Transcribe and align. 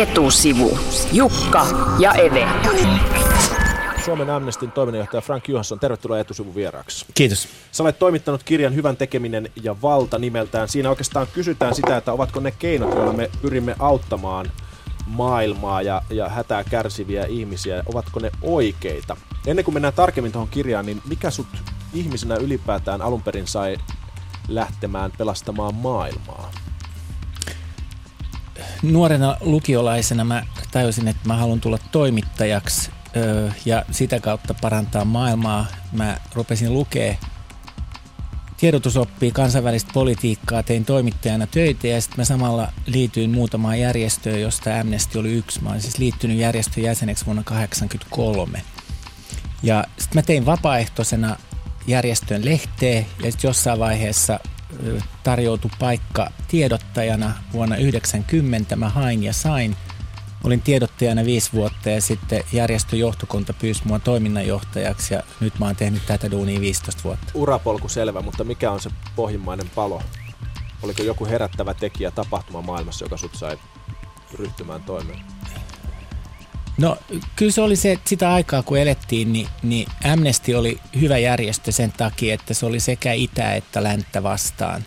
Etusivu. 0.00 0.78
Jukka 1.12 1.66
ja 1.98 2.12
Eve. 2.12 2.48
Suomen 4.04 4.30
Amnestin 4.30 4.72
toiminnanjohtaja 4.72 5.20
Frank 5.20 5.48
Johansson, 5.48 5.80
tervetuloa 5.80 6.18
etusivun 6.18 6.54
vieraaksi. 6.54 7.06
Kiitos. 7.14 7.48
Sä 7.72 7.82
olet 7.82 7.98
toimittanut 7.98 8.42
kirjan 8.42 8.74
Hyvän 8.74 8.96
tekeminen 8.96 9.50
ja 9.62 9.82
valta 9.82 10.18
nimeltään. 10.18 10.68
Siinä 10.68 10.90
oikeastaan 10.90 11.26
kysytään 11.34 11.74
sitä, 11.74 11.96
että 11.96 12.12
ovatko 12.12 12.40
ne 12.40 12.50
keinot, 12.50 12.94
joilla 12.94 13.12
me 13.12 13.30
pyrimme 13.42 13.76
auttamaan 13.78 14.50
maailmaa 15.06 15.82
ja, 15.82 16.02
ja 16.10 16.28
hätää 16.28 16.64
kärsiviä 16.64 17.26
ihmisiä, 17.26 17.82
ovatko 17.86 18.20
ne 18.20 18.30
oikeita? 18.42 19.16
Ennen 19.46 19.64
kuin 19.64 19.74
mennään 19.74 19.94
tarkemmin 19.94 20.32
tuohon 20.32 20.48
kirjaan, 20.48 20.86
niin 20.86 21.02
mikä 21.08 21.30
sut 21.30 21.46
ihmisenä 21.94 22.36
ylipäätään 22.36 23.02
alun 23.02 23.22
perin 23.22 23.46
sai 23.46 23.76
lähtemään 24.48 25.12
pelastamaan 25.18 25.74
maailmaa? 25.74 26.50
Nuorena 28.82 29.36
lukiolaisena 29.40 30.24
mä 30.24 30.42
tajusin, 30.70 31.08
että 31.08 31.28
mä 31.28 31.36
haluan 31.36 31.60
tulla 31.60 31.78
toimittajaksi 31.92 32.90
ja 33.64 33.84
sitä 33.90 34.20
kautta 34.20 34.54
parantaa 34.54 35.04
maailmaa. 35.04 35.66
Mä 35.92 36.16
rupesin 36.34 36.74
lukea 36.74 37.14
tiedotusoppia, 38.56 39.32
kansainvälistä 39.32 39.90
politiikkaa, 39.94 40.62
tein 40.62 40.84
toimittajana 40.84 41.46
töitä 41.46 41.86
ja 41.86 42.00
sitten 42.00 42.20
mä 42.20 42.24
samalla 42.24 42.72
liityin 42.86 43.30
muutamaan 43.30 43.80
järjestöön, 43.80 44.40
josta 44.40 44.80
Amnesty 44.80 45.18
oli 45.18 45.32
yksi. 45.32 45.62
Mä 45.62 45.70
olin 45.70 45.80
siis 45.80 45.98
liittynyt 45.98 46.36
järjestön 46.36 46.84
jäseneksi 46.84 47.26
vuonna 47.26 47.42
1983. 47.42 48.62
Ja 49.62 49.84
sitten 49.98 50.18
mä 50.18 50.22
tein 50.22 50.46
vapaaehtoisena 50.46 51.36
järjestön 51.86 52.44
lehteen 52.44 53.06
ja 53.24 53.32
sitten 53.32 53.48
jossain 53.48 53.78
vaiheessa 53.78 54.40
tarjoutui 55.22 55.70
paikka 55.78 56.30
tiedottajana 56.48 57.26
vuonna 57.52 57.76
1990. 57.76 58.76
Mä 58.76 58.88
hain 58.88 59.22
ja 59.22 59.32
sain. 59.32 59.76
Olin 60.44 60.60
tiedottajana 60.60 61.24
viisi 61.24 61.52
vuotta 61.52 61.90
ja 61.90 62.00
sitten 62.00 62.44
järjestön 62.52 62.98
johtokunta 62.98 63.52
pyysi 63.52 63.82
mua 63.84 63.98
toiminnanjohtajaksi 63.98 65.14
ja 65.14 65.22
nyt 65.40 65.58
mä 65.58 65.66
oon 65.66 65.76
tehnyt 65.76 66.06
tätä 66.06 66.30
duunia 66.30 66.60
15 66.60 67.02
vuotta. 67.04 67.32
Urapolku 67.34 67.88
selvä, 67.88 68.20
mutta 68.20 68.44
mikä 68.44 68.70
on 68.70 68.80
se 68.80 68.90
pohjimmainen 69.16 69.70
palo? 69.74 70.02
Oliko 70.82 71.02
joku 71.02 71.26
herättävä 71.26 71.74
tekijä 71.74 72.10
tapahtuma 72.10 72.62
maailmassa, 72.62 73.04
joka 73.04 73.16
sut 73.16 73.34
sai 73.34 73.58
ryhtymään 74.38 74.82
toimeen? 74.82 75.20
No 76.80 76.96
kyllä 77.36 77.52
se 77.52 77.60
oli 77.60 77.76
se, 77.76 77.92
että 77.92 78.08
sitä 78.08 78.32
aikaa 78.32 78.62
kun 78.62 78.78
elettiin, 78.78 79.32
niin, 79.32 79.48
niin 79.62 79.88
Amnesty 80.12 80.54
oli 80.54 80.78
hyvä 81.00 81.18
järjestö 81.18 81.72
sen 81.72 81.92
takia, 81.96 82.34
että 82.34 82.54
se 82.54 82.66
oli 82.66 82.80
sekä 82.80 83.12
itä 83.12 83.54
että 83.54 83.82
länttä 83.82 84.22
vastaan. 84.22 84.84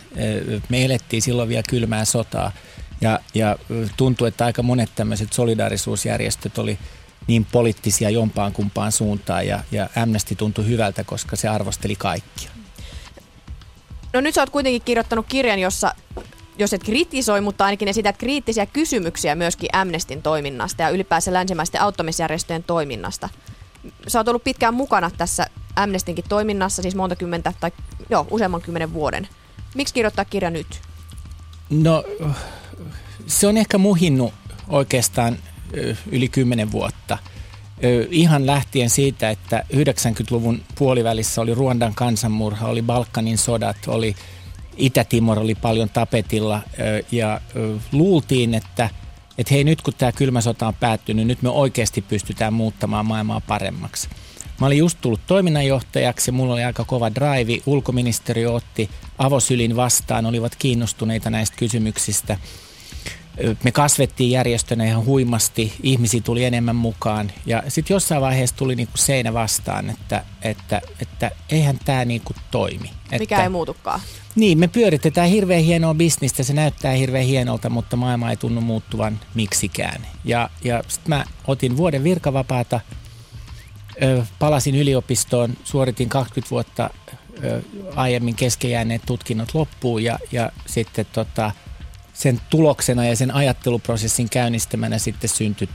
Me 0.68 0.84
elettiin 0.84 1.22
silloin 1.22 1.48
vielä 1.48 1.62
kylmää 1.68 2.04
sotaa 2.04 2.52
ja, 3.00 3.20
ja 3.34 3.58
tuntui, 3.96 4.28
että 4.28 4.44
aika 4.44 4.62
monet 4.62 4.90
tämmöiset 4.94 5.32
solidaarisuusjärjestöt 5.32 6.58
oli 6.58 6.78
niin 7.26 7.44
poliittisia 7.44 8.10
jompaan 8.10 8.52
kumpaan 8.52 8.92
suuntaan 8.92 9.46
ja, 9.46 9.60
ja 9.72 9.88
Amnesty 9.96 10.34
tuntui 10.34 10.66
hyvältä, 10.66 11.04
koska 11.04 11.36
se 11.36 11.48
arvosteli 11.48 11.96
kaikkia. 11.96 12.50
No 14.12 14.20
nyt 14.20 14.34
sä 14.34 14.42
oot 14.42 14.50
kuitenkin 14.50 14.82
kirjoittanut 14.82 15.26
kirjan, 15.28 15.58
jossa 15.58 15.94
jos 16.58 16.72
et 16.72 16.84
kritisoi, 16.84 17.40
mutta 17.40 17.64
ainakin 17.64 17.88
esität 17.88 18.16
kriittisiä 18.16 18.66
kysymyksiä 18.66 19.34
myöskin 19.34 19.68
Amnestin 19.72 20.22
toiminnasta 20.22 20.82
ja 20.82 20.88
ylipäänsä 20.88 21.32
länsimäisten 21.32 21.80
auttamisjärjestöjen 21.80 22.62
toiminnasta. 22.62 23.28
Sä 24.08 24.18
oot 24.18 24.28
ollut 24.28 24.44
pitkään 24.44 24.74
mukana 24.74 25.10
tässä 25.18 25.46
Amnestinkin 25.76 26.24
toiminnassa, 26.28 26.82
siis 26.82 26.94
monta 26.94 27.16
kymmentä 27.16 27.52
tai 27.60 27.70
joo, 28.10 28.26
useamman 28.30 28.62
kymmenen 28.62 28.92
vuoden. 28.92 29.28
Miksi 29.74 29.94
kirjoittaa 29.94 30.24
kirja 30.24 30.50
nyt? 30.50 30.80
No, 31.70 32.04
se 33.26 33.46
on 33.46 33.56
ehkä 33.56 33.78
muhinnut 33.78 34.34
oikeastaan 34.68 35.38
yli 36.10 36.28
kymmenen 36.28 36.72
vuotta. 36.72 37.18
Ihan 38.10 38.46
lähtien 38.46 38.90
siitä, 38.90 39.30
että 39.30 39.64
90-luvun 39.72 40.62
puolivälissä 40.74 41.40
oli 41.40 41.54
Ruandan 41.54 41.94
kansanmurha, 41.94 42.68
oli 42.68 42.82
Balkanin 42.82 43.38
sodat, 43.38 43.76
oli 43.86 44.16
Itä-Timor 44.76 45.38
oli 45.38 45.54
paljon 45.54 45.88
tapetilla 45.88 46.62
ja 47.12 47.40
luultiin, 47.92 48.54
että, 48.54 48.90
että 49.38 49.54
hei 49.54 49.64
nyt 49.64 49.82
kun 49.82 49.94
tämä 49.98 50.12
kylmä 50.12 50.40
sota 50.40 50.66
on 50.66 50.74
päättynyt, 50.74 51.26
nyt 51.26 51.42
me 51.42 51.48
oikeasti 51.48 52.02
pystytään 52.02 52.52
muuttamaan 52.52 53.06
maailmaa 53.06 53.40
paremmaksi. 53.40 54.08
Mä 54.60 54.66
olin 54.66 54.78
just 54.78 54.98
tullut 55.00 55.20
toiminnanjohtajaksi 55.26 56.28
ja 56.28 56.32
mulla 56.32 56.54
oli 56.54 56.64
aika 56.64 56.84
kova 56.84 57.14
drive. 57.14 57.62
Ulkoministeriö 57.66 58.52
otti 58.52 58.90
avosylin 59.18 59.76
vastaan, 59.76 60.26
olivat 60.26 60.56
kiinnostuneita 60.56 61.30
näistä 61.30 61.56
kysymyksistä. 61.56 62.38
Me 63.64 63.72
kasvettiin 63.72 64.30
järjestönä 64.30 64.84
ihan 64.84 65.04
huimasti, 65.04 65.72
ihmisiä 65.82 66.20
tuli 66.20 66.44
enemmän 66.44 66.76
mukaan 66.76 67.32
ja 67.46 67.62
sitten 67.68 67.94
jossain 67.94 68.20
vaiheessa 68.20 68.56
tuli 68.56 68.76
niinku 68.76 68.96
seinä 68.96 69.32
vastaan, 69.32 69.90
että, 69.90 70.24
että, 70.42 70.80
että 71.00 71.30
eihän 71.50 71.78
tämä 71.84 72.04
niinku 72.04 72.34
toimi. 72.50 72.90
Mikä 73.10 73.34
että, 73.34 73.42
ei 73.42 73.48
muutukaan. 73.48 74.00
Niin, 74.34 74.58
me 74.58 74.68
pyöritetään 74.68 75.28
hirveän 75.28 75.62
hienoa 75.62 75.94
bisnistä, 75.94 76.42
se 76.42 76.52
näyttää 76.52 76.92
hirveän 76.92 77.26
hienolta, 77.26 77.70
mutta 77.70 77.96
maailma 77.96 78.30
ei 78.30 78.36
tunnu 78.36 78.60
muuttuvan 78.60 79.20
miksikään. 79.34 80.06
Ja, 80.24 80.50
ja 80.64 80.82
sitten 80.88 81.08
mä 81.08 81.24
otin 81.46 81.76
vuoden 81.76 82.04
virkavapaata, 82.04 82.80
ö, 84.02 84.24
palasin 84.38 84.74
yliopistoon, 84.74 85.56
suoritin 85.64 86.08
20 86.08 86.50
vuotta 86.50 86.90
aiemmin 87.96 88.34
kesken 88.34 89.00
tutkinnot 89.06 89.54
loppuun 89.54 90.04
ja, 90.04 90.18
ja 90.32 90.52
sitten 90.66 91.06
tota, 91.12 91.52
sen 92.14 92.40
tuloksena 92.50 93.06
ja 93.06 93.16
sen 93.16 93.34
ajatteluprosessin 93.34 94.30
käynnistämänä 94.30 94.98
sitten 94.98 95.30
syntyi 95.30 95.68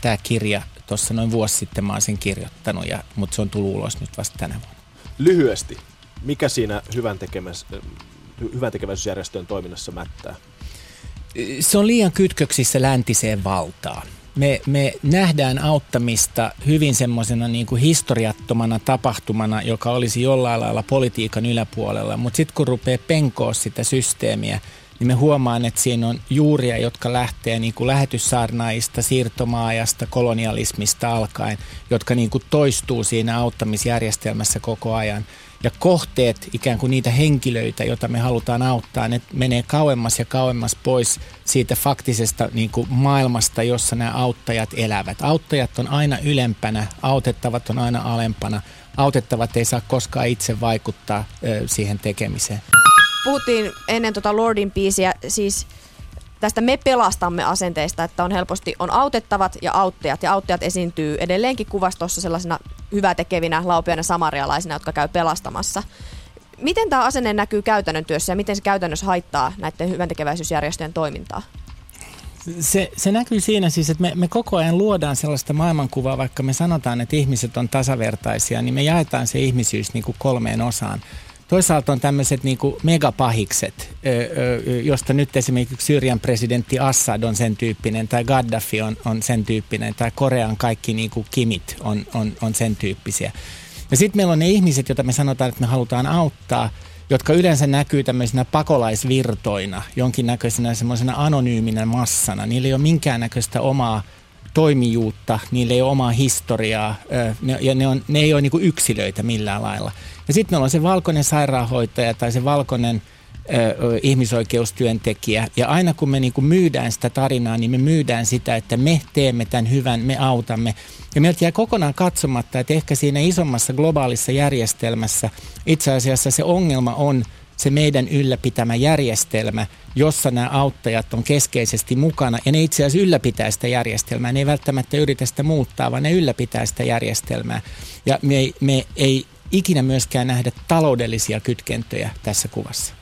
tämä 0.00 0.16
kirja. 0.22 0.62
Tuossa 0.86 1.14
noin 1.14 1.30
vuosi 1.30 1.56
sitten 1.56 1.84
mä 1.84 1.92
oon 1.92 2.02
sen 2.02 2.18
kirjoittanut, 2.18 2.86
ja, 2.86 3.04
mutta 3.16 3.36
se 3.36 3.42
on 3.42 3.50
tullut 3.50 3.74
ulos 3.76 4.00
nyt 4.00 4.18
vasta 4.18 4.38
tänä 4.38 4.54
vuonna. 4.54 4.78
Lyhyesti, 5.18 5.76
mikä 6.22 6.48
siinä 6.48 6.82
hyvän, 6.94 7.18
tekemäs, 7.18 7.66
hyvän 8.54 8.72
tekeväisyysjärjestöjen 8.72 9.46
toiminnassa 9.46 9.92
mättää? 9.92 10.34
Se 11.60 11.78
on 11.78 11.86
liian 11.86 12.12
kytköksissä 12.12 12.82
läntiseen 12.82 13.44
valtaan. 13.44 14.06
Me, 14.36 14.60
me 14.66 14.92
nähdään 15.02 15.58
auttamista 15.58 16.50
hyvin 16.66 16.94
semmoisena 16.94 17.48
niin 17.48 17.66
kuin 17.66 17.80
historiattomana 17.80 18.78
tapahtumana, 18.78 19.62
joka 19.62 19.90
olisi 19.90 20.22
jollain 20.22 20.60
lailla 20.60 20.82
politiikan 20.82 21.46
yläpuolella, 21.46 22.16
mutta 22.16 22.36
sitten 22.36 22.54
kun 22.54 22.68
rupeaa 22.68 22.98
penkoa 23.06 23.52
sitä 23.52 23.84
systeemiä, 23.84 24.60
niin 25.04 25.16
me 25.16 25.20
huomaan, 25.20 25.64
että 25.64 25.80
siinä 25.80 26.08
on 26.08 26.20
juuria, 26.30 26.78
jotka 26.78 27.12
lähtee 27.12 27.58
niin 27.58 27.74
kuin 27.74 27.86
lähetyssaarnaista, 27.86 29.02
siirtomaajasta, 29.02 30.06
kolonialismista 30.06 31.16
alkaen, 31.16 31.58
jotka 31.90 32.14
niin 32.14 32.30
kuin 32.30 32.44
toistuu 32.50 33.04
siinä 33.04 33.38
auttamisjärjestelmässä 33.38 34.60
koko 34.60 34.94
ajan. 34.94 35.26
Ja 35.62 35.70
kohteet, 35.78 36.48
ikään 36.52 36.78
kuin 36.78 36.90
niitä 36.90 37.10
henkilöitä, 37.10 37.84
joita 37.84 38.08
me 38.08 38.18
halutaan 38.18 38.62
auttaa, 38.62 39.08
ne 39.08 39.20
menee 39.32 39.62
kauemmas 39.62 40.18
ja 40.18 40.24
kauemmas 40.24 40.76
pois 40.82 41.20
siitä 41.44 41.74
faktisesta 41.74 42.48
niin 42.52 42.70
kuin 42.70 42.86
maailmasta, 42.90 43.62
jossa 43.62 43.96
nämä 43.96 44.10
auttajat 44.10 44.70
elävät. 44.76 45.22
Auttajat 45.22 45.78
on 45.78 45.88
aina 45.88 46.18
ylempänä, 46.18 46.86
autettavat 47.02 47.70
on 47.70 47.78
aina 47.78 48.14
alempana. 48.14 48.62
Autettavat 48.96 49.56
ei 49.56 49.64
saa 49.64 49.80
koskaan 49.88 50.28
itse 50.28 50.60
vaikuttaa 50.60 51.24
ö, 51.44 51.62
siihen 51.66 51.98
tekemiseen 51.98 52.62
puhuttiin 53.24 53.72
ennen 53.88 54.14
tota 54.14 54.36
Lordin 54.36 54.70
biisiä 54.70 55.14
siis 55.28 55.66
tästä 56.40 56.60
me 56.60 56.78
pelastamme 56.84 57.44
asenteista, 57.44 58.04
että 58.04 58.24
on 58.24 58.30
helposti 58.30 58.74
on 58.78 58.90
autettavat 58.90 59.56
ja 59.62 59.72
auttajat. 59.72 60.22
Ja 60.22 60.32
auttajat 60.32 60.62
esiintyy 60.62 61.16
edelleenkin 61.20 61.66
kuvastossa 61.66 62.20
sellaisina 62.20 62.58
hyvätekevinä, 62.92 63.62
laupiaina 63.64 64.02
samarialaisina, 64.02 64.74
jotka 64.74 64.92
käy 64.92 65.08
pelastamassa. 65.08 65.82
Miten 66.58 66.90
tämä 66.90 67.04
asenne 67.04 67.32
näkyy 67.32 67.62
käytännön 67.62 68.04
työssä 68.04 68.32
ja 68.32 68.36
miten 68.36 68.56
se 68.56 68.62
käytännössä 68.62 69.06
haittaa 69.06 69.52
näiden 69.58 69.90
hyväntekeväisyysjärjestöjen 69.90 70.92
toimintaa? 70.92 71.42
Se, 72.60 72.90
se 72.96 73.12
näkyy 73.12 73.40
siinä 73.40 73.70
siis, 73.70 73.90
että 73.90 74.02
me, 74.02 74.12
me 74.14 74.28
koko 74.28 74.56
ajan 74.56 74.78
luodaan 74.78 75.16
sellaista 75.16 75.52
maailmankuvaa, 75.52 76.18
vaikka 76.18 76.42
me 76.42 76.52
sanotaan, 76.52 77.00
että 77.00 77.16
ihmiset 77.16 77.56
on 77.56 77.68
tasavertaisia, 77.68 78.62
niin 78.62 78.74
me 78.74 78.82
jaetaan 78.82 79.26
se 79.26 79.38
ihmisyys 79.38 79.94
niin 79.94 80.04
kuin 80.04 80.16
kolmeen 80.18 80.62
osaan. 80.62 81.00
Toisaalta 81.48 81.92
on 81.92 82.00
tämmöiset 82.00 82.44
niin 82.44 82.58
megapahikset, 82.82 83.96
josta 84.82 85.12
nyt 85.12 85.36
esimerkiksi 85.36 85.86
Syyrian 85.86 86.20
presidentti 86.20 86.78
Assad 86.78 87.22
on 87.22 87.36
sen 87.36 87.56
tyyppinen, 87.56 88.08
tai 88.08 88.24
Gaddafi 88.24 88.82
on, 88.82 88.96
on 89.04 89.22
sen 89.22 89.44
tyyppinen, 89.44 89.94
tai 89.94 90.10
Korean 90.14 90.56
kaikki 90.56 90.94
niin 90.94 91.10
kuin 91.10 91.26
kimit 91.30 91.76
on, 91.80 92.06
on, 92.14 92.32
on 92.42 92.54
sen 92.54 92.76
tyyppisiä. 92.76 93.32
Ja 93.90 93.96
sitten 93.96 94.18
meillä 94.18 94.32
on 94.32 94.38
ne 94.38 94.48
ihmiset, 94.48 94.88
joita 94.88 95.02
me 95.02 95.12
sanotaan, 95.12 95.48
että 95.48 95.60
me 95.60 95.66
halutaan 95.66 96.06
auttaa, 96.06 96.70
jotka 97.10 97.32
yleensä 97.32 97.66
näkyy 97.66 98.04
tämmöisinä 98.04 98.44
pakolaisvirtoina, 98.44 99.82
jonkinnäköisenä 99.96 100.74
semmoisena 100.74 101.14
anonyyminä 101.16 101.86
massana. 101.86 102.46
Niillä 102.46 102.66
ei 102.68 102.74
ole 102.74 102.82
minkäännäköistä 102.82 103.60
omaa 103.60 104.02
toimijuutta, 104.54 105.38
niillä 105.50 105.74
ei 105.74 105.82
ole 105.82 105.90
omaa 105.90 106.10
historiaa 106.10 106.94
ne, 107.42 107.58
ja 107.60 107.74
ne, 107.74 107.86
on, 107.86 108.02
ne 108.08 108.20
ei 108.20 108.34
ole 108.34 108.40
niin 108.40 108.52
yksilöitä 108.60 109.22
millään 109.22 109.62
lailla. 109.62 109.92
Ja 110.28 110.34
sitten 110.34 110.54
meillä 110.54 110.64
on 110.64 110.70
se 110.70 110.82
valkoinen 110.82 111.24
sairaanhoitaja 111.24 112.14
tai 112.14 112.32
se 112.32 112.44
valkoinen 112.44 113.02
ihmisoikeustyöntekijä. 114.02 115.48
Ja 115.56 115.68
aina 115.68 115.94
kun 115.94 116.08
me 116.08 116.20
niin 116.20 116.32
kuin 116.32 116.44
myydään 116.44 116.92
sitä 116.92 117.10
tarinaa, 117.10 117.58
niin 117.58 117.70
me 117.70 117.78
myydään 117.78 118.26
sitä, 118.26 118.56
että 118.56 118.76
me 118.76 119.00
teemme 119.12 119.44
tämän 119.44 119.70
hyvän, 119.70 120.00
me 120.00 120.16
autamme. 120.16 120.74
Ja 121.14 121.20
meiltä 121.20 121.44
jää 121.44 121.52
kokonaan 121.52 121.94
katsomatta, 121.94 122.58
että 122.58 122.74
ehkä 122.74 122.94
siinä 122.94 123.20
isommassa 123.20 123.72
globaalissa 123.72 124.32
järjestelmässä 124.32 125.30
itse 125.66 125.92
asiassa 125.92 126.30
se 126.30 126.44
ongelma 126.44 126.94
on 126.94 127.24
se 127.56 127.70
meidän 127.70 128.08
ylläpitämä 128.08 128.74
järjestelmä, 128.74 129.66
jossa 129.94 130.30
nämä 130.30 130.48
auttajat 130.48 131.14
on 131.14 131.22
keskeisesti 131.22 131.96
mukana. 131.96 132.38
Ja 132.44 132.52
ne 132.52 132.62
itse 132.62 132.84
asiassa 132.84 133.06
ylläpitää 133.06 133.50
sitä 133.50 133.68
järjestelmää. 133.68 134.32
Ne 134.32 134.38
ei 134.38 134.46
välttämättä 134.46 134.96
yritä 134.96 135.26
sitä 135.26 135.42
muuttaa, 135.42 135.90
vaan 135.90 136.02
ne 136.02 136.12
ylläpitää 136.12 136.66
sitä 136.66 136.84
järjestelmää. 136.84 137.60
Ja 138.06 138.18
me 138.22 138.36
ei, 138.36 138.54
me 138.60 138.86
ei 138.96 139.26
ikinä 139.52 139.82
myöskään 139.82 140.26
nähdä 140.26 140.52
taloudellisia 140.68 141.40
kytkentöjä 141.40 142.10
tässä 142.22 142.48
kuvassa. 142.48 142.94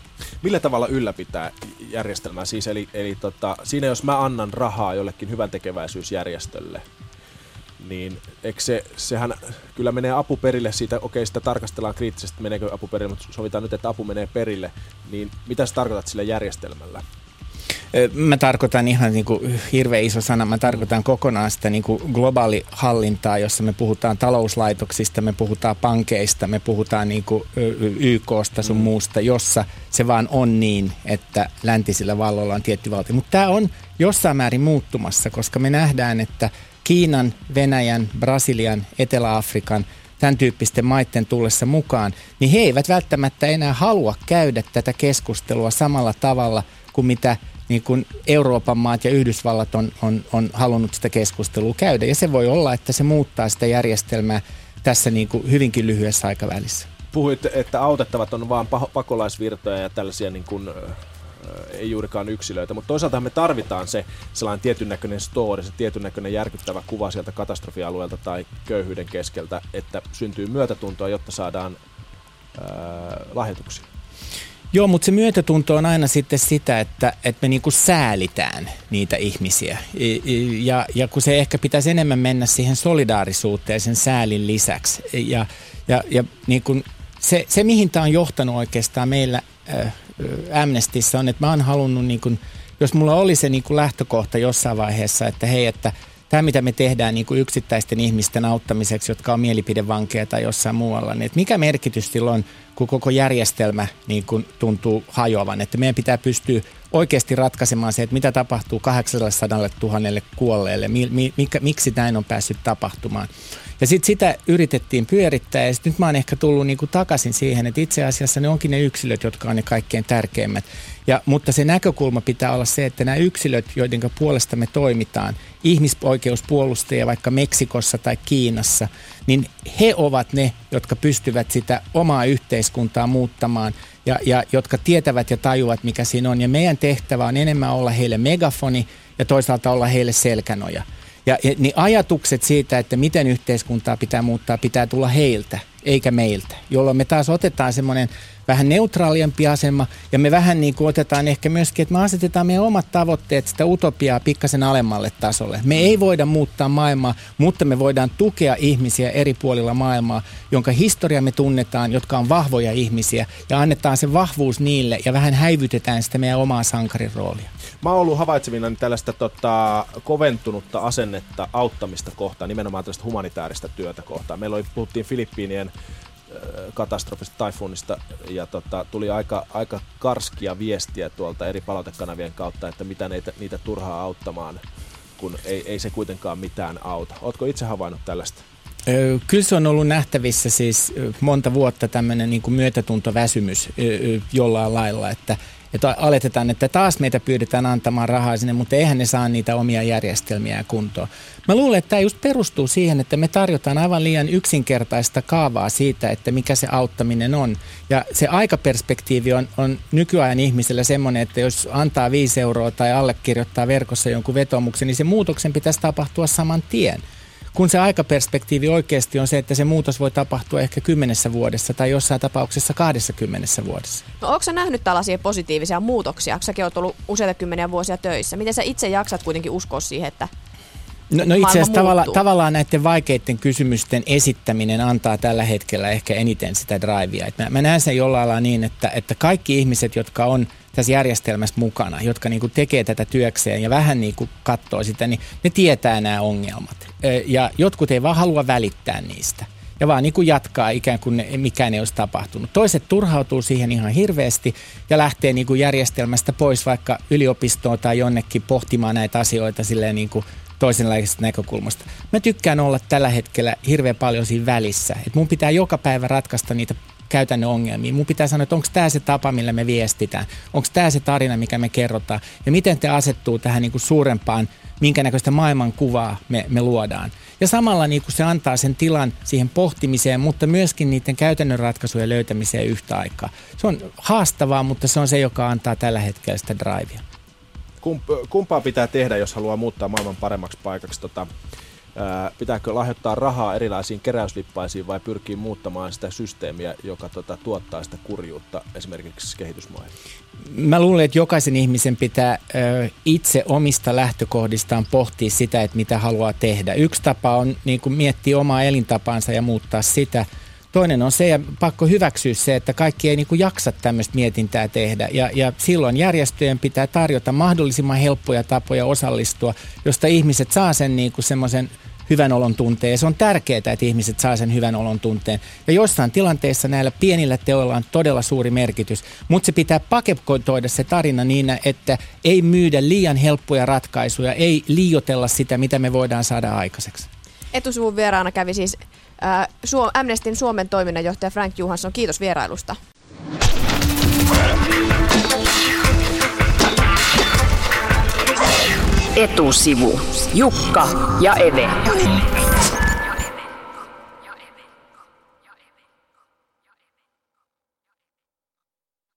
Millä 0.43 0.61
tavalla 0.61 0.87
ylläpitää 0.87 1.51
järjestelmää? 1.91 2.45
Siis 2.45 2.67
eli, 2.67 2.89
eli 2.95 3.17
tota, 3.21 3.57
siinä 3.63 3.87
jos 3.87 4.03
mä 4.03 4.25
annan 4.25 4.53
rahaa 4.53 4.95
jollekin 4.95 5.31
hyvän 5.31 5.51
tekeväisyysjärjestölle, 5.51 6.83
niin 7.89 8.19
eikö 8.45 8.61
se, 8.61 8.85
sehän 8.97 9.35
kyllä 9.75 9.93
menee 9.93 10.11
apu 10.11 10.37
perille 10.37 10.73
siitä, 10.73 10.99
okei 10.99 11.27
sitä 11.27 11.41
tarkastellaan 11.41 11.95
kriittisesti, 11.95 12.43
meneekö 12.43 12.75
apu 12.75 12.89
perille, 12.89 13.09
mutta 13.09 13.27
sovitaan 13.31 13.63
nyt, 13.63 13.73
että 13.73 13.89
apu 13.89 14.05
menee 14.05 14.29
perille, 14.33 14.73
niin 15.11 15.31
mitä 15.49 15.67
sä 15.67 15.75
tarkoitat 15.75 16.07
sillä 16.07 16.23
järjestelmällä? 16.23 17.03
Mä 18.13 18.37
tarkoitan 18.37 18.89
ihan 18.89 19.13
niin 19.13 19.25
kuin 19.25 19.61
hirveän 19.73 20.05
iso 20.05 20.21
sana, 20.21 20.45
mä 20.45 20.59
tarkoitan 20.59 21.05
kokonaan 21.05 21.51
sitä 21.51 21.71
niin 21.71 21.83
kuin 21.83 22.03
globaalihallintaa, 22.13 23.39
jossa 23.39 23.63
me 23.63 23.73
puhutaan 23.73 24.19
talouslaitoksista, 24.19 25.21
me 25.21 25.33
puhutaan 25.33 25.77
pankeista, 25.77 26.47
me 26.47 26.59
puhutaan 26.59 27.09
niin 27.09 27.25
kuin 27.25 27.45
YKsta 28.01 28.63
sun 28.63 28.77
mm. 28.77 28.83
muusta, 28.83 29.21
jossa 29.21 29.65
se 29.91 30.07
vaan 30.07 30.29
on 30.31 30.61
niin, 30.61 30.93
että 31.05 31.51
läntisillä 31.63 32.19
valloilla 32.19 32.55
on 32.55 32.63
tietty 32.63 32.91
valtio. 32.91 33.15
Mutta 33.15 33.31
tämä 33.31 33.49
on 33.49 33.69
jossain 34.03 34.37
määrin 34.37 34.61
muuttumassa, 34.61 35.31
koska 35.31 35.59
me 35.59 35.71
nähdään, 35.71 36.21
että 36.21 36.51
Kiinan, 36.85 37.35
Venäjän, 37.55 38.09
Brasilian, 38.19 38.87
Etelä-Afrikan 38.99 39.87
tämän 40.19 40.37
tyyppisten 40.37 40.85
maiden 40.85 41.27
tullessa 41.27 41.67
mukaan, 41.67 42.13
niin 42.41 42.51
he 42.51 42.59
eivät 42.59 42.89
välttämättä 42.89 43.47
enää 43.47 43.73
halua 43.73 44.15
käydä 44.27 44.63
tätä 44.73 44.93
keskustelua 44.93 45.71
samalla 45.71 46.15
tavalla 46.21 46.63
kuin 46.93 47.07
mitä– 47.07 47.37
niin 47.73 47.83
kuin 47.83 48.07
Euroopan 48.27 48.79
maat 48.79 49.05
ja 49.05 49.11
Yhdysvallat 49.11 49.75
on, 49.75 49.93
on, 50.03 50.25
on 50.33 50.51
halunnut 50.53 50.95
sitä 50.95 51.09
keskustelua 51.09 51.75
käydä. 51.77 52.07
Ja 52.07 52.15
se 52.15 52.33
voi 52.33 52.49
olla, 52.49 52.75
että 52.75 52.93
se 52.93 53.03
muuttaa 53.03 53.49
sitä 53.49 53.67
järjestelmää 53.67 54.41
tässä 54.83 55.11
niin 55.11 55.29
kuin 55.29 55.51
hyvinkin 55.51 55.87
lyhyessä 55.87 56.29
aikavälissä. 56.29 56.87
Puhuit, 57.13 57.47
että 57.53 57.83
autettavat 57.83 58.35
on 58.35 58.49
vain 58.49 58.67
pakolaisvirtoja 58.93 59.79
ja 59.79 59.91
tällaisia 59.91 60.31
niin 60.31 60.45
kuin, 60.45 60.69
ei 61.73 61.91
juurikaan 61.91 62.29
yksilöitä, 62.29 62.75
mutta 62.75 62.89
toisaalta 62.89 63.21
me 63.21 63.31
tarvitaan 63.31 63.89
se 63.89 64.05
sellainen 64.33 64.61
tietyn 64.61 64.89
näköinen 64.89 65.21
story, 65.21 65.63
se 65.63 65.73
tietyn 65.77 66.03
näköinen 66.03 66.33
järkyttävä 66.33 66.83
kuva 66.87 67.11
sieltä 67.11 67.33
katastrofialueelta 67.33 68.17
tai 68.17 68.47
köyhyyden 68.65 69.07
keskeltä, 69.07 69.61
että 69.75 70.03
syntyy 70.13 70.47
myötätuntoa, 70.47 71.09
jotta 71.09 71.33
saadaan 71.33 71.77
ää, 72.61 73.21
lahjoituksia. 73.35 73.85
Joo, 74.75 74.87
mutta 74.87 75.05
se 75.05 75.13
myötätunto 75.13 75.77
on 75.77 75.87
aina 75.87 76.07
sitten 76.07 76.39
sitä, 76.39 76.81
että, 76.81 77.13
että 77.25 77.39
me 77.43 77.49
niinku 77.49 77.71
säälitään 77.71 78.71
niitä 78.91 79.17
ihmisiä. 79.17 79.79
Ja, 80.63 80.87
ja 80.95 81.09
kun 81.09 81.23
se 81.23 81.39
ehkä 81.39 81.59
pitäisi 81.59 81.91
enemmän 81.91 82.19
mennä 82.19 82.47
siihen 82.47 82.77
solidaarisuuteen 82.77 83.81
sen 83.81 83.97
säälin 83.97 84.47
lisäksi. 84.47 85.03
Ja, 85.13 85.47
ja, 85.89 86.03
ja 86.11 86.25
niin 86.47 86.63
kun 86.63 86.85
se, 87.21 87.45
se, 87.49 87.65
mihin 87.65 87.91
tämä 87.91 88.03
on 88.03 88.13
johtanut 88.13 88.57
oikeastaan 88.57 89.09
meillä 89.09 89.43
äh, 89.75 89.93
Amnestissa 90.63 91.19
on, 91.19 91.29
että 91.29 91.47
mä 91.47 91.51
oon 91.51 91.61
halunnut, 91.61 92.05
niin 92.05 92.21
kun, 92.21 92.39
jos 92.81 92.95
mulla 92.95 93.15
oli 93.15 93.35
se 93.35 93.49
niin 93.49 93.65
lähtökohta 93.71 94.39
jossain 94.39 94.77
vaiheessa, 94.77 95.27
että 95.27 95.47
hei, 95.47 95.67
että– 95.67 95.93
tämä, 96.33 96.43
mitä 96.43 96.63
me 96.63 96.73
tehdään 96.73 97.15
niin 97.15 97.27
kuin 97.27 97.41
yksittäisten 97.41 98.01
ihmisten 98.01 98.45
auttamiseksi, 98.45 99.11
jotka 99.11 99.33
on 99.33 99.41
mielipidevankeja 99.41 100.27
tai 100.27 100.43
jossain 100.43 100.77
muualla, 100.77 101.15
niin 101.15 101.23
että 101.23 101.37
mikä 101.37 101.59
merkitys 101.59 102.13
sillä 102.13 102.31
on, 102.31 102.45
kun 102.75 102.87
koko 102.87 103.11
järjestelmä 103.11 103.87
niin 104.07 104.25
kuin 104.25 104.47
tuntuu 104.59 105.05
hajoavan. 105.09 105.61
Että 105.61 105.79
meidän 105.79 105.95
pitää 105.95 106.19
pystyä 106.19 106.61
oikeasti 106.93 107.37
ratkaisemaan 107.37 107.93
se, 107.93 108.03
että 108.03 108.15
mitä 108.15 108.33
tapahtuu 108.33 108.81
800 108.81 109.59
000 109.83 110.21
kuolleelle, 110.37 110.89
mi, 110.89 111.09
mi, 111.11 111.35
mikä, 111.37 111.61
miksi 111.61 111.93
näin 111.97 112.17
on 112.17 112.25
päässyt 112.25 112.57
tapahtumaan. 112.65 113.29
Ja 113.81 113.87
sitten 113.87 114.07
sitä 114.07 114.35
yritettiin 114.47 115.07
pyörittää 115.07 115.67
ja 115.67 115.75
sit 115.75 115.85
nyt 115.85 115.99
mä 115.99 116.07
oon 116.07 116.17
ehkä 116.17 116.37
tullut 116.37 116.67
niinku 116.67 116.87
takaisin 116.87 117.33
siihen, 117.33 117.67
että 117.67 117.81
itse 117.81 118.05
asiassa 118.05 118.41
ne 118.41 118.49
onkin 118.49 118.71
ne 118.71 118.81
yksilöt, 118.81 119.23
jotka 119.23 119.51
on 119.51 119.57
ne 119.57 119.63
kaikkein 119.63 120.05
tärkeimmät. 120.05 120.65
Ja, 121.07 121.23
mutta 121.27 121.53
se 121.53 121.65
näkökulma 121.65 122.21
pitää 122.21 122.55
olla 122.55 122.65
se, 122.65 122.87
että 122.87 123.05
nämä 123.05 123.17
yksilöt, 123.17 123.65
joiden 123.77 124.01
puolesta 124.19 124.57
me 124.57 124.67
toimitaan, 124.73 125.35
ihmisoikeuspuolustajia 125.65 127.07
vaikka 127.07 127.31
Meksikossa 127.31 127.99
tai 127.99 128.17
Kiinassa, 128.25 128.89
niin 129.27 129.47
he 129.81 129.95
ovat 129.97 130.33
ne, 130.33 130.53
jotka 130.73 130.97
pystyvät 130.97 131.51
sitä 131.51 131.83
omaa 131.95 132.25
yhteiskuntaa 132.25 133.07
muuttamaan 133.07 133.75
ja, 134.07 134.19
ja 134.27 134.43
jotka 134.53 134.79
tietävät 134.79 135.31
ja 135.31 135.37
tajuvat, 135.37 135.85
mikä 135.85 136.05
siinä 136.05 136.31
on. 136.31 136.41
Ja 136.41 136.49
meidän 136.49 136.79
tehtävä 136.79 137.27
on 137.27 137.37
enemmän 137.37 137.73
olla 137.73 137.91
heille 137.91 138.19
megafoni 138.19 138.89
ja 139.19 139.25
toisaalta 139.25 139.71
olla 139.71 139.87
heille 139.87 140.13
selkänoja. 140.13 140.83
Ja, 141.27 141.39
ja 141.45 141.55
niin 141.59 141.73
ajatukset 141.77 142.43
siitä, 142.43 142.79
että 142.79 142.97
miten 142.97 143.27
yhteiskuntaa 143.27 143.97
pitää 143.97 144.23
muuttaa, 144.23 144.59
pitää 144.59 144.87
tulla 144.87 145.09
heiltä, 145.09 145.59
eikä 145.85 146.11
meiltä, 146.11 146.57
jolloin 146.71 146.97
me 146.97 147.05
taas 147.05 147.29
otetaan 147.29 147.73
semmoinen 147.73 148.09
vähän 148.53 148.69
neutraaliempi 148.69 149.47
asema 149.47 149.87
ja 150.13 150.19
me 150.19 150.31
vähän 150.31 150.61
niin 150.61 150.75
kuin 150.75 150.89
otetaan 150.89 151.29
ehkä 151.29 151.49
myöskin, 151.49 151.83
että 151.83 151.95
me 151.95 152.05
asetetaan 152.05 152.47
meidän 152.47 152.65
omat 152.65 152.87
tavoitteet 152.93 153.49
sitä 153.49 153.67
utopiaa 153.67 154.21
pikkasen 154.21 154.63
alemmalle 154.63 155.13
tasolle. 155.21 155.61
Me 155.65 155.79
ei 155.79 156.01
voida 156.01 156.27
muuttaa 156.27 156.69
maailmaa, 156.69 157.15
mutta 157.39 157.65
me 157.65 157.79
voidaan 157.79 158.11
tukea 158.19 158.57
ihmisiä 158.59 159.11
eri 159.11 159.35
puolilla 159.35 159.75
maailmaa, 159.75 160.23
jonka 160.51 160.71
historia 160.71 161.23
me 161.23 161.33
tunnetaan, 161.33 161.93
jotka 161.93 162.19
on 162.19 162.29
vahvoja 162.29 162.73
ihmisiä 162.73 163.27
ja 163.51 163.61
annetaan 163.61 163.97
se 163.97 164.13
vahvuus 164.13 164.61
niille 164.61 164.99
ja 165.05 165.13
vähän 165.13 165.35
häivytetään 165.35 166.03
sitä 166.03 166.19
meidän 166.19 166.39
omaa 166.39 166.63
sankarin 166.63 167.11
roolia. 167.15 167.51
Mä 167.85 167.91
oon 167.91 168.01
ollut 168.01 168.19
havaitsevina 168.19 168.71
tällaista 168.71 169.13
tota, 169.13 169.87
koventunutta 170.05 170.79
asennetta 170.79 171.49
auttamista 171.53 172.11
kohtaan, 172.17 172.49
nimenomaan 172.49 172.85
tällaista 172.85 173.05
humanitaarista 173.05 173.69
työtä 173.69 174.03
kohtaan. 174.03 174.41
Meillä 174.41 174.57
oli, 174.57 174.65
puhuttiin 174.75 175.07
Filippiinien 175.07 175.73
katastrofista, 176.75 177.35
taifunista, 177.39 178.01
ja 178.31 178.47
tota, 178.47 178.87
tuli 178.91 179.11
aika, 179.11 179.47
aika 179.55 179.81
karskia 179.99 180.59
viestiä 180.59 181.11
tuolta 181.11 181.47
eri 181.47 181.61
palautekanavien 181.61 182.33
kautta, 182.33 182.69
että 182.69 182.85
mitä 182.85 183.09
niitä, 183.09 183.33
niitä 183.41 183.59
turhaa 183.59 184.03
auttamaan, 184.03 184.61
kun 185.19 185.39
ei, 185.45 185.63
ei 185.67 185.79
se 185.79 185.91
kuitenkaan 185.91 186.39
mitään 186.39 186.87
auta. 186.87 187.15
Oletko 187.23 187.45
itse 187.45 187.65
havainnut 187.65 188.01
tällaista? 188.05 188.43
Kyllä 189.27 189.45
se 189.45 189.55
on 189.55 189.67
ollut 189.67 189.87
nähtävissä 189.87 190.51
siis 190.51 190.93
monta 191.21 191.55
vuotta 191.55 191.89
tämmöinen 191.89 192.31
niin 192.31 192.43
myötätuntoväsymys 192.49 193.69
jollain 194.33 194.75
lailla, 194.75 195.11
että 195.11 195.37
että 195.75 195.95
aletetaan, 195.99 196.51
että 196.51 196.69
taas 196.69 196.99
meitä 196.99 197.21
pyydetään 197.21 197.67
antamaan 197.67 198.09
rahaa 198.09 198.37
sinne, 198.37 198.53
mutta 198.53 198.77
eihän 198.77 198.99
ne 198.99 199.07
saa 199.07 199.29
niitä 199.29 199.57
omia 199.57 199.83
järjestelmiä 199.83 200.65
kuntoon. 200.69 201.09
Mä 201.49 201.55
luulen, 201.55 201.79
että 201.79 201.89
tämä 201.89 202.01
just 202.01 202.21
perustuu 202.21 202.67
siihen, 202.67 203.01
että 203.01 203.17
me 203.17 203.29
tarjotaan 203.29 203.79
aivan 203.79 204.05
liian 204.05 204.29
yksinkertaista 204.29 205.23
kaavaa 205.23 205.69
siitä, 205.69 206.11
että 206.11 206.31
mikä 206.31 206.55
se 206.55 206.67
auttaminen 206.71 207.35
on. 207.35 207.57
Ja 207.91 208.05
se 208.13 208.27
aikaperspektiivi 208.27 209.33
on, 209.33 209.49
on 209.57 209.79
nykyajan 209.93 210.41
ihmisellä 210.41 210.85
semmoinen, 210.85 211.23
että 211.23 211.41
jos 211.41 211.69
antaa 211.73 212.11
5 212.11 212.41
euroa 212.41 212.71
tai 212.71 212.93
allekirjoittaa 212.93 213.67
verkossa 213.67 214.11
jonkun 214.11 214.35
vetomuksen, 214.35 214.87
niin 214.87 214.97
se 214.97 215.05
muutoksen 215.05 215.53
pitäisi 215.53 215.81
tapahtua 215.81 216.27
saman 216.27 216.63
tien 216.69 217.03
kun 217.55 217.69
se 217.69 217.79
aikaperspektiivi 217.79 218.69
oikeasti 218.69 219.19
on 219.19 219.29
se, 219.29 219.39
että 219.39 219.55
se 219.55 219.65
muutos 219.65 220.01
voi 220.01 220.11
tapahtua 220.11 220.61
ehkä 220.61 220.81
kymmenessä 220.81 221.33
vuodessa 221.33 221.75
tai 221.75 221.91
jossain 221.91 222.21
tapauksessa 222.21 222.75
20 222.75 223.65
vuodessa. 223.65 224.05
No 224.21 224.29
onko 224.29 224.43
sä 224.43 224.53
nähnyt 224.53 224.85
tällaisia 224.85 225.19
positiivisia 225.19 225.81
muutoksia, 225.81 226.39
säkin 226.41 226.65
oot 226.65 226.77
ollut 226.77 226.97
useita 227.09 227.35
kymmeniä 227.35 227.71
vuosia 227.71 227.97
töissä? 227.97 228.37
Miten 228.37 228.55
sä 228.55 228.63
itse 228.63 228.89
jaksat 228.89 229.23
kuitenkin 229.23 229.53
uskoa 229.53 229.81
siihen, 229.81 230.09
että 230.09 230.29
No, 231.11 231.25
no 231.27 231.35
itse 231.35 231.51
asiassa 231.51 231.73
tavalla, 231.73 232.05
tavallaan 232.13 232.53
näiden 232.53 232.85
vaikeiden 232.85 233.39
kysymysten 233.39 234.03
esittäminen 234.07 234.81
antaa 234.81 235.19
tällä 235.19 235.45
hetkellä 235.45 235.91
ehkä 235.91 236.15
eniten 236.15 236.55
sitä 236.55 236.81
drivea. 236.81 237.27
mä, 237.39 237.51
mä 237.51 237.63
näen 237.63 237.81
sen 237.81 237.97
jollain 237.97 238.29
lailla 238.29 238.41
niin, 238.41 238.65
että, 238.65 238.89
että 238.89 239.15
kaikki 239.15 239.59
ihmiset, 239.59 239.97
jotka 239.97 240.25
on 240.25 240.47
tässä 240.73 240.93
järjestelmässä 240.93 241.55
mukana, 241.59 242.03
jotka 242.03 242.29
niin 242.29 242.41
kuin 242.41 242.53
tekee 242.55 242.85
tätä 242.85 243.05
työkseen 243.05 243.63
ja 243.63 243.71
vähän 243.71 244.01
niin 244.01 244.15
kuin 244.15 244.31
katsoo 244.43 244.85
sitä, 244.85 245.07
niin 245.07 245.21
ne 245.45 245.51
tietää 245.51 246.01
nämä 246.01 246.21
ongelmat. 246.21 246.89
Ja 247.27 247.51
jotkut 247.59 247.91
ei 247.91 248.03
vaan 248.03 248.17
halua 248.17 248.47
välittää 248.47 249.01
niistä 249.01 249.47
ja 249.81 249.89
vaan 249.89 250.03
niin 250.03 250.13
kuin 250.13 250.27
jatkaa 250.27 250.71
ikään 250.71 250.99
kuin 250.99 251.17
ne, 251.17 251.29
mikään 251.37 251.75
ei 251.75 251.81
olisi 251.81 251.95
tapahtunut. 251.95 252.53
Toiset 252.53 252.83
turhautuu 252.89 253.43
siihen 253.43 253.73
ihan 253.73 253.91
hirveästi 253.91 254.55
ja 254.91 254.99
lähtee 254.99 255.33
niin 255.33 255.47
kuin 255.47 255.61
järjestelmästä 255.61 256.33
pois 256.33 256.67
vaikka 256.67 256.99
yliopistoon 257.11 257.79
tai 257.79 257.99
jonnekin 257.99 258.43
pohtimaan 258.43 258.95
näitä 258.95 259.19
asioita 259.19 259.65
silleen 259.65 259.95
niin 259.95 260.09
kuin 260.09 260.25
toisenlaisesta 260.59 261.23
näkökulmasta. 261.23 261.85
Mä 262.13 262.21
tykkään 262.21 262.61
olla 262.61 262.79
tällä 262.89 263.09
hetkellä 263.09 263.55
hirveän 263.67 263.97
paljon 263.97 264.27
siinä 264.27 264.47
välissä. 264.47 264.97
Et 265.07 265.15
mun 265.15 265.29
pitää 265.29 265.51
joka 265.51 265.79
päivä 265.79 266.09
ratkaista 266.09 266.55
niitä 266.55 266.75
käytännön 267.13 267.51
ongelmiin. 267.51 267.95
Mun 267.95 268.07
pitää 268.07 268.27
sanoa, 268.27 268.43
että 268.43 268.55
onko 268.55 268.67
tämä 268.73 268.89
se 268.89 269.01
tapa, 269.01 269.33
millä 269.33 269.53
me 269.53 269.67
viestitään, 269.67 270.27
onko 270.53 270.69
tämä 270.73 270.91
se 270.91 271.01
tarina, 271.01 271.37
mikä 271.37 271.59
me 271.59 271.69
kerrotaan, 271.69 272.21
ja 272.47 272.53
miten 272.53 272.79
te 272.79 272.89
asettuu 272.89 273.39
tähän 273.39 273.63
niin 273.63 273.73
kuin 273.73 273.81
suurempaan, 273.81 274.49
minkä 274.81 275.03
näköistä 275.03 275.31
maailmankuvaa 275.31 276.17
me, 276.29 276.47
me 276.49 276.63
luodaan. 276.63 277.13
Ja 277.41 277.49
samalla 277.49 277.87
niin 277.87 278.03
kuin 278.03 278.13
se 278.13 278.23
antaa 278.23 278.57
sen 278.57 278.75
tilan 278.75 279.13
siihen 279.25 279.49
pohtimiseen, 279.49 280.21
mutta 280.21 280.47
myöskin 280.47 280.91
niiden 280.91 281.17
käytännön 281.17 281.59
ratkaisujen 281.59 282.09
löytämiseen 282.09 282.67
yhtä 282.67 282.99
aikaa. 282.99 283.29
Se 283.57 283.67
on 283.67 283.79
haastavaa, 283.97 284.63
mutta 284.63 284.89
se 284.89 285.01
on 285.01 285.09
se, 285.09 285.19
joka 285.19 285.49
antaa 285.49 285.77
tällä 285.77 286.01
hetkellä 286.01 286.39
sitä 286.39 286.59
drivea. 286.59 287.01
Kump, 287.81 288.03
kumpaa 288.31 288.61
pitää 288.61 288.87
tehdä, 288.87 289.17
jos 289.17 289.35
haluaa 289.35 289.57
muuttaa 289.57 289.89
maailman 289.89 290.17
paremmaksi 290.17 290.59
paikaksi? 290.63 291.01
Tota, 291.01 291.27
pitääkö 292.39 292.75
lahjoittaa 292.75 293.15
rahaa 293.15 293.55
erilaisiin 293.55 294.01
keräyslippaisiin 294.01 294.87
vai 294.87 295.01
pyrkii 295.01 295.37
muuttamaan 295.37 295.93
sitä 295.93 296.11
systeemiä, 296.11 296.75
joka 296.85 297.09
tota, 297.09 297.39
tuottaa 297.45 297.83
sitä 297.83 297.97
kurjuutta 298.05 298.63
esimerkiksi 298.75 299.37
kehitysmaihin? 299.37 299.93
Mä 300.51 300.81
luulen, 300.81 301.05
että 301.05 301.19
jokaisen 301.19 301.57
ihmisen 301.57 301.97
pitää 301.97 302.39
ö, 302.55 302.89
itse 303.05 303.45
omista 303.47 303.97
lähtökohdistaan 303.97 304.87
pohtia 304.91 305.31
sitä, 305.31 305.63
että 305.63 305.77
mitä 305.77 305.99
haluaa 305.99 306.33
tehdä. 306.33 306.75
Yksi 306.75 307.03
tapa 307.03 307.37
on 307.37 307.57
niin 307.65 307.81
miettiä 307.89 308.39
omaa 308.39 308.63
elintapaansa 308.63 309.33
ja 309.33 309.43
muuttaa 309.43 309.83
sitä– 309.83 310.27
Toinen 310.73 311.03
on 311.03 311.13
se, 311.13 311.29
ja 311.29 311.41
pakko 311.61 311.87
hyväksyä 311.87 312.35
se, 312.35 312.57
että 312.57 312.73
kaikki 312.73 313.09
ei 313.09 313.17
niin 313.17 313.27
kuin 313.27 313.39
jaksa 313.39 313.73
tämmöistä 313.73 314.15
mietintää 314.15 314.69
tehdä. 314.69 315.09
Ja, 315.13 315.31
ja 315.35 315.53
silloin 315.59 315.97
järjestöjen 315.97 316.59
pitää 316.59 316.87
tarjota 316.87 317.33
mahdollisimman 317.33 317.97
helppoja 317.97 318.45
tapoja 318.45 318.87
osallistua, 318.87 319.55
josta 319.85 320.07
ihmiset 320.07 320.53
saa 320.53 320.73
sen 320.73 320.97
niin 320.97 321.13
kuin 321.13 321.25
semmoisen 321.25 321.71
hyvän 322.11 322.33
olon 322.33 322.55
tunteen. 322.55 322.91
Ja 322.91 322.99
se 322.99 323.07
on 323.07 323.15
tärkeää, 323.15 323.59
että 323.59 323.87
ihmiset 323.87 324.21
saa 324.21 324.37
sen 324.37 324.55
hyvän 324.55 324.75
olon 324.75 325.01
tunteen. 325.01 325.41
Ja 325.67 325.73
joissain 325.73 326.11
tilanteissa 326.11 326.69
näillä 326.69 326.91
pienillä 326.91 327.37
teoilla 327.37 327.77
on 327.77 327.85
todella 327.93 328.23
suuri 328.23 328.51
merkitys. 328.51 329.05
Mutta 329.29 329.47
se 329.47 329.53
pitää 329.53 329.81
paketoida 329.81 330.69
se 330.69 330.85
tarina 330.85 331.25
niin, 331.25 331.59
että 331.65 331.99
ei 332.25 332.43
myydä 332.43 332.83
liian 332.89 333.17
helppoja 333.17 333.67
ratkaisuja, 333.67 334.33
ei 334.33 334.65
liiotella 334.67 335.29
sitä, 335.29 335.59
mitä 335.59 335.79
me 335.79 335.93
voidaan 335.93 336.25
saada 336.25 336.55
aikaiseksi. 336.55 337.07
Etusivun 337.55 337.97
vieraana 337.97 338.33
kävi 338.33 338.55
siis 338.55 338.77
Amnestin 339.95 340.37
Suomen 340.37 340.69
toiminnanjohtaja 340.69 341.31
Frank 341.31 341.59
Johansson. 341.59 341.93
Kiitos 341.93 342.21
vierailusta. 342.21 342.77
Etusivu. 349.17 350.01
Jukka 350.35 350.89
ja 351.21 351.35
Eve. 351.35 351.69